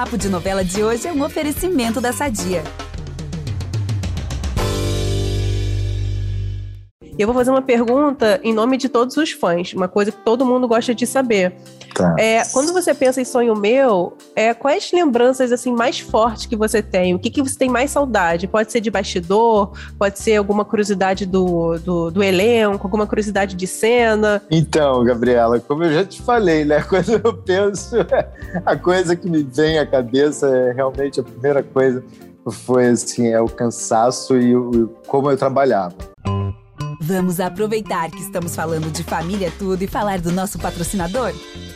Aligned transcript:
Papo 0.00 0.16
de 0.16 0.30
Novela 0.30 0.64
de 0.64 0.82
hoje 0.82 1.06
é 1.06 1.12
um 1.12 1.22
oferecimento 1.22 2.00
da 2.00 2.10
Sadia. 2.10 2.64
Eu 7.18 7.26
vou 7.26 7.34
fazer 7.34 7.50
uma 7.50 7.60
pergunta 7.60 8.40
em 8.42 8.54
nome 8.54 8.78
de 8.78 8.88
todos 8.88 9.18
os 9.18 9.32
fãs, 9.32 9.74
uma 9.74 9.88
coisa 9.88 10.10
que 10.10 10.24
todo 10.24 10.42
mundo 10.42 10.66
gosta 10.66 10.94
de 10.94 11.06
saber. 11.06 11.54
Tá. 12.00 12.16
É, 12.18 12.42
quando 12.52 12.72
você 12.72 12.94
pensa 12.94 13.20
em 13.20 13.24
sonho 13.24 13.54
meu, 13.54 14.16
é, 14.34 14.54
quais 14.54 14.90
lembranças 14.92 15.52
assim 15.52 15.72
mais 15.72 16.00
fortes 16.00 16.46
que 16.46 16.56
você 16.56 16.82
tem? 16.82 17.14
O 17.14 17.18
que, 17.18 17.30
que 17.30 17.42
você 17.42 17.58
tem 17.58 17.68
mais 17.68 17.90
saudade? 17.90 18.46
Pode 18.46 18.72
ser 18.72 18.80
de 18.80 18.90
bastidor, 18.90 19.72
pode 19.98 20.18
ser 20.18 20.36
alguma 20.36 20.64
curiosidade 20.64 21.26
do, 21.26 21.78
do, 21.78 22.10
do 22.10 22.22
elenco, 22.22 22.86
alguma 22.86 23.06
curiosidade 23.06 23.54
de 23.54 23.66
cena. 23.66 24.42
Então, 24.50 25.04
Gabriela, 25.04 25.60
como 25.60 25.84
eu 25.84 25.92
já 25.92 26.04
te 26.04 26.22
falei, 26.22 26.64
né? 26.64 26.82
Quando 26.88 27.20
eu 27.22 27.34
penso, 27.34 27.96
a 28.64 28.76
coisa 28.76 29.14
que 29.14 29.28
me 29.28 29.42
vem 29.42 29.78
à 29.78 29.86
cabeça 29.86 30.48
é 30.48 30.72
realmente 30.72 31.20
a 31.20 31.22
primeira 31.22 31.62
coisa 31.62 32.02
foi 32.50 32.88
assim, 32.88 33.28
é 33.28 33.40
o 33.40 33.46
cansaço 33.46 34.36
e 34.36 34.56
o, 34.56 34.88
como 35.06 35.30
eu 35.30 35.36
trabalhava. 35.36 35.94
Vamos 37.02 37.40
aproveitar 37.40 38.10
que 38.10 38.20
estamos 38.20 38.54
falando 38.54 38.90
de 38.92 39.02
família 39.02 39.50
tudo 39.58 39.82
e 39.82 39.86
falar 39.86 40.20
do 40.20 40.30
nosso 40.30 40.58
patrocinador? 40.58 41.32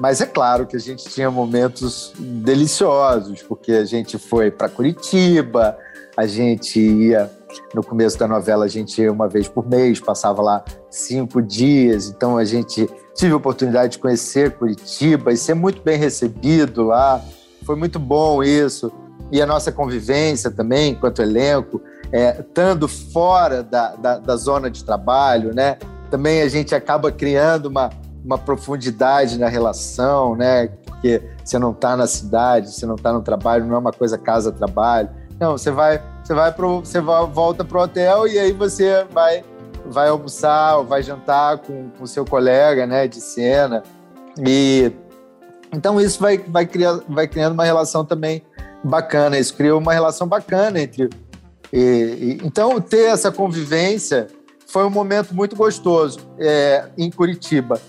Mas 0.00 0.20
é 0.20 0.26
claro 0.26 0.66
que 0.66 0.76
a 0.76 0.80
gente 0.80 1.04
tinha 1.04 1.30
momentos 1.30 2.12
deliciosos, 2.18 3.42
porque 3.42 3.72
a 3.72 3.84
gente 3.84 4.18
foi 4.18 4.50
para 4.50 4.68
Curitiba, 4.68 5.76
a 6.16 6.26
gente 6.26 6.80
ia 6.80 7.30
no 7.74 7.82
começo 7.82 8.18
da 8.18 8.26
novela 8.26 8.64
a 8.64 8.68
gente 8.68 9.00
ia 9.00 9.12
uma 9.12 9.28
vez 9.28 9.46
por 9.48 9.68
mês, 9.68 10.00
passava 10.00 10.42
lá 10.42 10.64
cinco 10.90 11.40
dias, 11.40 12.08
então 12.08 12.36
a 12.36 12.44
gente 12.44 12.88
tive 13.14 13.32
a 13.32 13.36
oportunidade 13.36 13.92
de 13.92 13.98
conhecer 13.98 14.52
Curitiba 14.56 15.32
e 15.32 15.36
ser 15.36 15.54
muito 15.54 15.80
bem 15.82 15.96
recebido 15.96 16.84
lá. 16.84 17.22
Foi 17.64 17.76
muito 17.76 17.98
bom 17.98 18.42
isso. 18.42 18.92
E 19.30 19.40
a 19.40 19.46
nossa 19.46 19.72
convivência 19.72 20.50
também, 20.50 20.92
enquanto 20.92 21.22
elenco, 21.22 21.80
é, 22.12 22.40
estando 22.40 22.86
fora 22.88 23.62
da, 23.62 23.94
da, 23.94 24.18
da 24.18 24.36
zona 24.36 24.70
de 24.70 24.84
trabalho, 24.84 25.54
né? 25.54 25.78
Também 26.10 26.42
a 26.42 26.48
gente 26.48 26.74
acaba 26.74 27.10
criando 27.10 27.66
uma, 27.66 27.90
uma 28.24 28.38
profundidade 28.38 29.38
na 29.38 29.48
relação, 29.48 30.34
né? 30.34 30.68
Porque 30.86 31.22
você 31.44 31.58
não 31.58 31.72
está 31.72 31.96
na 31.96 32.06
cidade, 32.06 32.72
você 32.72 32.86
não 32.86 32.94
está 32.94 33.12
no 33.12 33.20
trabalho, 33.20 33.66
não 33.66 33.76
é 33.76 33.78
uma 33.78 33.92
coisa 33.92 34.16
casa-trabalho. 34.16 35.10
Não, 35.38 35.52
você 35.52 35.70
vai, 35.70 36.02
você 36.22 36.32
vai 36.32 36.50
pro, 36.50 36.80
você 36.80 37.00
volta 37.00 37.64
pro 37.64 37.82
hotel 37.82 38.26
e 38.26 38.38
aí 38.38 38.52
você 38.52 39.04
vai, 39.12 39.44
vai 39.84 40.08
almoçar 40.08 40.78
ou 40.78 40.84
vai 40.84 41.02
jantar 41.02 41.58
com 41.58 41.90
o 42.00 42.06
seu 42.06 42.24
colega, 42.24 42.86
né? 42.86 43.06
De 43.06 43.20
cena. 43.20 43.82
E 44.38 44.90
então 45.70 46.00
isso 46.00 46.20
vai, 46.20 46.38
vai, 46.38 46.64
criar, 46.64 47.00
vai 47.08 47.28
criando 47.28 47.52
uma 47.52 47.64
relação 47.64 48.04
também 48.04 48.42
bacana. 48.82 49.38
Isso 49.38 49.54
criou 49.54 49.78
uma 49.80 49.92
relação 49.92 50.26
bacana 50.26 50.80
entre. 50.80 51.10
E, 51.72 51.78
e, 51.78 52.40
então 52.42 52.80
ter 52.80 53.06
essa 53.06 53.30
convivência 53.30 54.28
foi 54.66 54.84
um 54.84 54.90
momento 54.90 55.34
muito 55.34 55.54
gostoso 55.54 56.20
é, 56.38 56.86
em 56.96 57.10
Curitiba. 57.10 57.80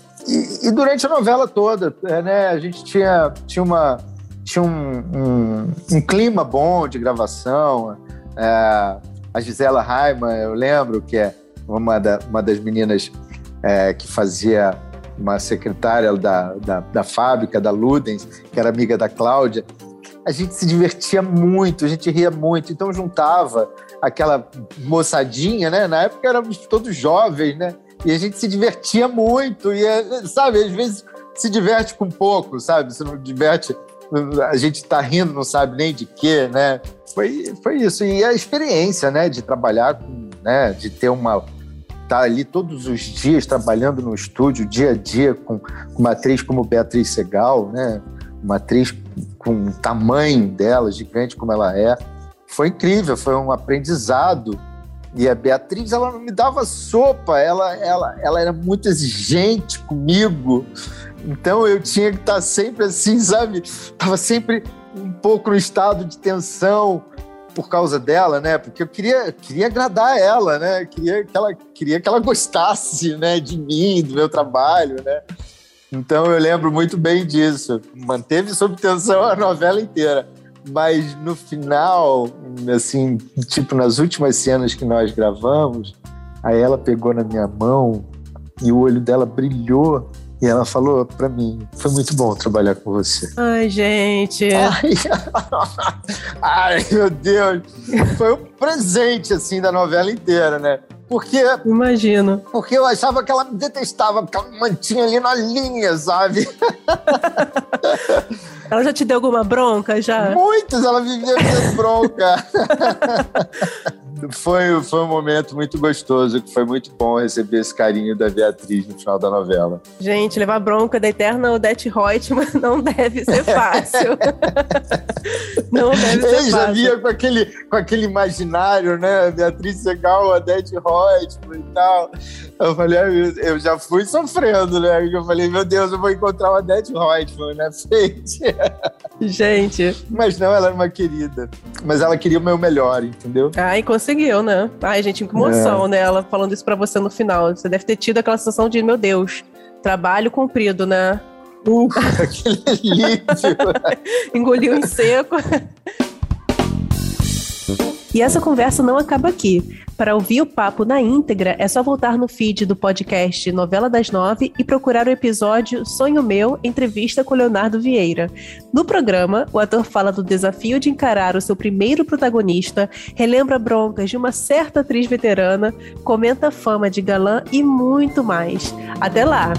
E, 0.66 0.70
durante 0.72 1.06
a 1.06 1.08
novela 1.08 1.46
toda, 1.46 1.94
é, 2.02 2.20
né, 2.20 2.48
a 2.48 2.58
gente 2.58 2.82
tinha, 2.82 3.32
tinha, 3.46 3.62
uma, 3.62 3.98
tinha 4.42 4.64
um, 4.64 4.98
um, 4.98 5.72
um 5.92 6.00
clima 6.00 6.42
bom 6.42 6.88
de 6.88 6.98
gravação. 6.98 7.96
É, 8.36 8.96
a 9.32 9.40
Gisela 9.40 9.80
Raiman, 9.80 10.34
eu 10.34 10.54
lembro 10.54 11.00
que 11.00 11.16
é 11.16 11.32
uma, 11.68 12.00
da, 12.00 12.18
uma 12.28 12.42
das 12.42 12.58
meninas 12.58 13.12
é, 13.62 13.94
que 13.94 14.08
fazia 14.08 14.76
uma 15.16 15.38
secretária 15.38 16.12
da, 16.14 16.54
da, 16.54 16.80
da, 16.80 17.04
fábrica, 17.04 17.60
da 17.60 17.70
Ludens, 17.70 18.24
que 18.24 18.58
era 18.58 18.68
amiga 18.68 18.98
da 18.98 19.08
Cláudia. 19.08 19.64
A 20.26 20.32
gente 20.32 20.52
se 20.52 20.66
divertia 20.66 21.22
muito, 21.22 21.84
a 21.84 21.88
gente 21.88 22.10
ria 22.10 22.30
muito, 22.30 22.72
então 22.72 22.92
juntava 22.92 23.70
aquela 24.02 24.48
moçadinha, 24.78 25.70
né? 25.70 25.86
Na 25.86 26.02
época 26.02 26.28
éramos 26.28 26.58
todos 26.66 26.96
jovens, 26.96 27.56
né? 27.56 27.72
E 28.06 28.12
a 28.12 28.18
gente 28.18 28.38
se 28.38 28.46
divertia 28.46 29.08
muito. 29.08 29.72
E, 29.72 29.82
sabe, 30.28 30.62
às 30.62 30.70
vezes 30.70 31.04
se 31.34 31.50
diverte 31.50 31.94
com 31.94 32.08
pouco, 32.08 32.60
sabe? 32.60 32.94
Se 32.94 33.02
não 33.02 33.18
diverte, 33.18 33.76
a 34.48 34.56
gente 34.56 34.84
tá 34.84 35.00
rindo, 35.00 35.32
não 35.32 35.42
sabe 35.42 35.76
nem 35.76 35.92
de 35.92 36.06
quê, 36.06 36.48
né? 36.50 36.80
Foi, 37.12 37.52
foi 37.64 37.78
isso. 37.78 38.04
E 38.04 38.24
a 38.24 38.32
experiência, 38.32 39.10
né? 39.10 39.28
De 39.28 39.42
trabalhar 39.42 39.94
com, 39.94 40.30
né? 40.40 40.72
De 40.72 40.88
ter 40.88 41.08
uma... 41.08 41.44
Tá 42.08 42.20
ali 42.20 42.44
todos 42.44 42.86
os 42.86 43.00
dias 43.00 43.44
trabalhando 43.44 44.00
no 44.00 44.14
estúdio, 44.14 44.64
dia 44.64 44.92
a 44.92 44.94
dia, 44.94 45.34
com, 45.34 45.58
com 45.58 45.98
uma 45.98 46.12
atriz 46.12 46.40
como 46.40 46.62
Beatriz 46.62 47.10
Segal, 47.10 47.72
né? 47.72 48.00
Uma 48.40 48.56
atriz 48.56 48.94
com 49.36 49.66
o 49.66 49.72
tamanho 49.72 50.46
dela, 50.46 50.92
gigante 50.92 51.34
como 51.34 51.52
ela 51.52 51.76
é. 51.76 51.98
Foi 52.46 52.68
incrível, 52.68 53.16
foi 53.16 53.34
um 53.34 53.50
aprendizado 53.50 54.56
e 55.16 55.26
a 55.28 55.34
Beatriz, 55.34 55.92
ela 55.92 56.12
não 56.12 56.20
me 56.20 56.30
dava 56.30 56.66
sopa, 56.66 57.38
ela, 57.38 57.74
ela, 57.76 58.16
ela 58.20 58.40
era 58.40 58.52
muito 58.52 58.86
exigente 58.86 59.78
comigo. 59.80 60.66
Então 61.24 61.66
eu 61.66 61.80
tinha 61.80 62.12
que 62.12 62.18
estar 62.18 62.42
sempre 62.42 62.84
assim, 62.84 63.18
sabe? 63.18 63.62
Tava 63.96 64.18
sempre 64.18 64.62
um 64.94 65.10
pouco 65.10 65.48
no 65.48 65.56
estado 65.56 66.04
de 66.04 66.18
tensão 66.18 67.02
por 67.54 67.70
causa 67.70 67.98
dela, 67.98 68.42
né? 68.42 68.58
Porque 68.58 68.82
eu 68.82 68.86
queria, 68.86 69.32
queria 69.32 69.66
agradar 69.68 70.18
ela, 70.18 70.58
né? 70.58 70.84
Queria 70.84 71.24
que 71.24 71.34
ela, 71.34 71.54
queria 71.54 71.98
que 71.98 72.06
ela 72.06 72.20
gostasse, 72.20 73.16
né? 73.16 73.40
De 73.40 73.58
mim, 73.58 74.02
do 74.02 74.14
meu 74.14 74.28
trabalho, 74.28 75.02
né? 75.02 75.22
Então 75.90 76.26
eu 76.26 76.38
lembro 76.38 76.70
muito 76.70 76.98
bem 76.98 77.26
disso. 77.26 77.80
Manteve 77.94 78.54
sob 78.54 78.76
tensão 78.76 79.22
a 79.22 79.34
novela 79.34 79.80
inteira 79.80 80.28
mas 80.70 81.14
no 81.16 81.34
final, 81.34 82.28
assim, 82.74 83.16
tipo 83.48 83.74
nas 83.74 83.98
últimas 83.98 84.36
cenas 84.36 84.74
que 84.74 84.84
nós 84.84 85.12
gravamos, 85.12 85.94
aí 86.42 86.60
ela 86.60 86.78
pegou 86.78 87.14
na 87.14 87.24
minha 87.24 87.46
mão 87.46 88.04
e 88.62 88.72
o 88.72 88.78
olho 88.78 89.00
dela 89.00 89.26
brilhou 89.26 90.10
e 90.40 90.46
ela 90.46 90.64
falou 90.64 91.04
para 91.04 91.28
mim: 91.28 91.66
foi 91.72 91.90
muito 91.92 92.14
bom 92.14 92.34
trabalhar 92.34 92.74
com 92.74 92.92
você. 92.92 93.32
Ai, 93.36 93.68
gente. 93.70 94.48
Ai, 94.52 94.92
ai, 96.42 96.86
meu 96.90 97.08
Deus. 97.08 97.62
Foi 98.18 98.34
um 98.34 98.44
presente, 98.58 99.32
assim, 99.32 99.60
da 99.60 99.72
novela 99.72 100.10
inteira, 100.10 100.58
né? 100.58 100.80
Porque. 101.08 101.40
Imagino. 101.64 102.42
Porque 102.50 102.76
eu 102.76 102.84
achava 102.84 103.22
que 103.22 103.30
ela 103.30 103.44
me 103.44 103.56
detestava, 103.56 104.22
porque 104.22 104.36
ela 104.36 104.48
me 104.48 104.58
mantinha 104.58 105.04
ali 105.04 105.20
na 105.20 105.34
linha, 105.34 105.96
sabe? 105.96 106.48
Ela 108.68 108.82
já 108.82 108.92
te 108.92 109.04
deu 109.04 109.16
alguma 109.16 109.44
bronca 109.44 110.02
já? 110.02 110.30
Muitas, 110.30 110.84
ela 110.84 111.00
vivia 111.00 111.36
me 111.36 111.42
dando 111.42 111.76
bronca. 111.76 112.44
foi, 114.32 114.82
foi 114.82 115.00
um 115.00 115.06
momento 115.06 115.54
muito 115.54 115.78
gostoso, 115.78 116.40
que 116.42 116.52
foi 116.52 116.64
muito 116.64 116.90
bom 116.92 117.18
receber 117.20 117.60
esse 117.60 117.74
carinho 117.74 118.16
da 118.16 118.28
Beatriz 118.28 118.86
no 118.86 118.98
final 118.98 119.18
da 119.18 119.30
novela. 119.30 119.80
Gente, 120.00 120.38
levar 120.38 120.58
bronca 120.58 120.98
da 120.98 121.08
eterna 121.08 121.52
Odete 121.52 121.88
Reutemann 121.88 122.48
não 122.54 122.80
deve 122.80 123.24
ser 123.24 123.44
fácil. 123.46 124.18
Não 125.70 125.90
deve 125.96 126.20
ser 126.20 126.36
fácil. 126.36 126.50
já 126.50 126.70
via 126.72 126.98
com 126.98 127.08
aquele, 127.08 127.46
com 127.68 127.76
aquele 127.76 128.04
imaginário, 128.04 128.98
né? 128.98 129.30
Beatriz 129.30 129.76
Segal, 129.78 130.28
Odete 130.28 130.72
Reutemann 130.72 131.60
e 131.60 131.74
tal. 131.74 132.10
Eu 132.58 132.74
falei, 132.74 132.98
eu 133.36 133.58
já 133.58 133.78
fui 133.78 134.04
sofrendo, 134.04 134.80
né? 134.80 135.08
Eu 135.12 135.24
falei, 135.24 135.48
meu 135.48 135.64
Deus, 135.64 135.92
eu 135.92 136.00
vou 136.00 136.10
encontrar 136.10 136.50
uma 136.50 136.58
Odete 136.58 136.92
Reutemann 136.92 137.54
na 137.54 137.70
frente. 137.72 138.38
Gente. 139.20 140.04
Mas 140.10 140.38
não, 140.38 140.54
ela 140.54 140.66
era 140.66 140.74
uma 140.74 140.88
querida. 140.88 141.48
Mas 141.84 142.00
ela 142.00 142.16
queria 142.16 142.38
o 142.38 142.42
meu 142.42 142.58
melhor, 142.58 143.02
entendeu? 143.02 143.50
Ai, 143.56 143.82
conseguiu, 143.82 144.42
né? 144.42 144.70
Ai, 144.82 145.02
gente, 145.02 145.24
que 145.24 145.34
emoção, 145.34 145.86
é. 145.86 145.88
né? 145.88 145.98
Ela 145.98 146.22
falando 146.22 146.52
isso 146.52 146.64
pra 146.64 146.74
você 146.74 146.98
no 146.98 147.10
final. 147.10 147.54
Você 147.54 147.68
deve 147.68 147.84
ter 147.84 147.96
tido 147.96 148.18
aquela 148.18 148.36
sensação 148.36 148.68
de, 148.68 148.82
meu 148.82 148.96
Deus, 148.96 149.42
trabalho 149.82 150.30
cumprido, 150.30 150.86
né? 150.86 151.20
Uh, 151.66 151.88
aquele 152.22 152.62
alívio. 152.66 153.24
Engoliu 154.34 154.76
em 154.76 154.86
seco. 154.86 155.36
E 158.14 158.22
essa 158.22 158.40
conversa 158.40 158.82
não 158.82 158.96
acaba 158.96 159.28
aqui. 159.28 159.84
Para 159.96 160.14
ouvir 160.14 160.42
o 160.42 160.46
papo 160.46 160.84
na 160.84 161.00
íntegra, 161.00 161.56
é 161.58 161.66
só 161.66 161.82
voltar 161.82 162.18
no 162.18 162.28
feed 162.28 162.66
do 162.66 162.76
podcast 162.76 163.50
Novela 163.50 163.88
das 163.88 164.10
Nove 164.10 164.52
e 164.58 164.64
procurar 164.64 165.06
o 165.06 165.10
episódio 165.10 165.84
Sonho 165.86 166.22
Meu, 166.22 166.58
entrevista 166.62 167.24
com 167.24 167.34
Leonardo 167.34 167.80
Vieira. 167.80 168.30
No 168.72 168.84
programa, 168.84 169.46
o 169.52 169.58
ator 169.58 169.84
fala 169.84 170.12
do 170.12 170.22
desafio 170.22 170.78
de 170.78 170.90
encarar 170.90 171.34
o 171.34 171.40
seu 171.40 171.56
primeiro 171.56 172.04
protagonista, 172.04 172.88
relembra 173.14 173.58
broncas 173.58 174.10
de 174.10 174.16
uma 174.16 174.32
certa 174.32 174.80
atriz 174.80 175.06
veterana, 175.06 175.74
comenta 176.04 176.48
a 176.48 176.50
fama 176.50 176.90
de 176.90 177.00
galã 177.00 177.42
e 177.50 177.62
muito 177.62 178.22
mais. 178.22 178.74
Até 179.00 179.24
lá! 179.24 179.52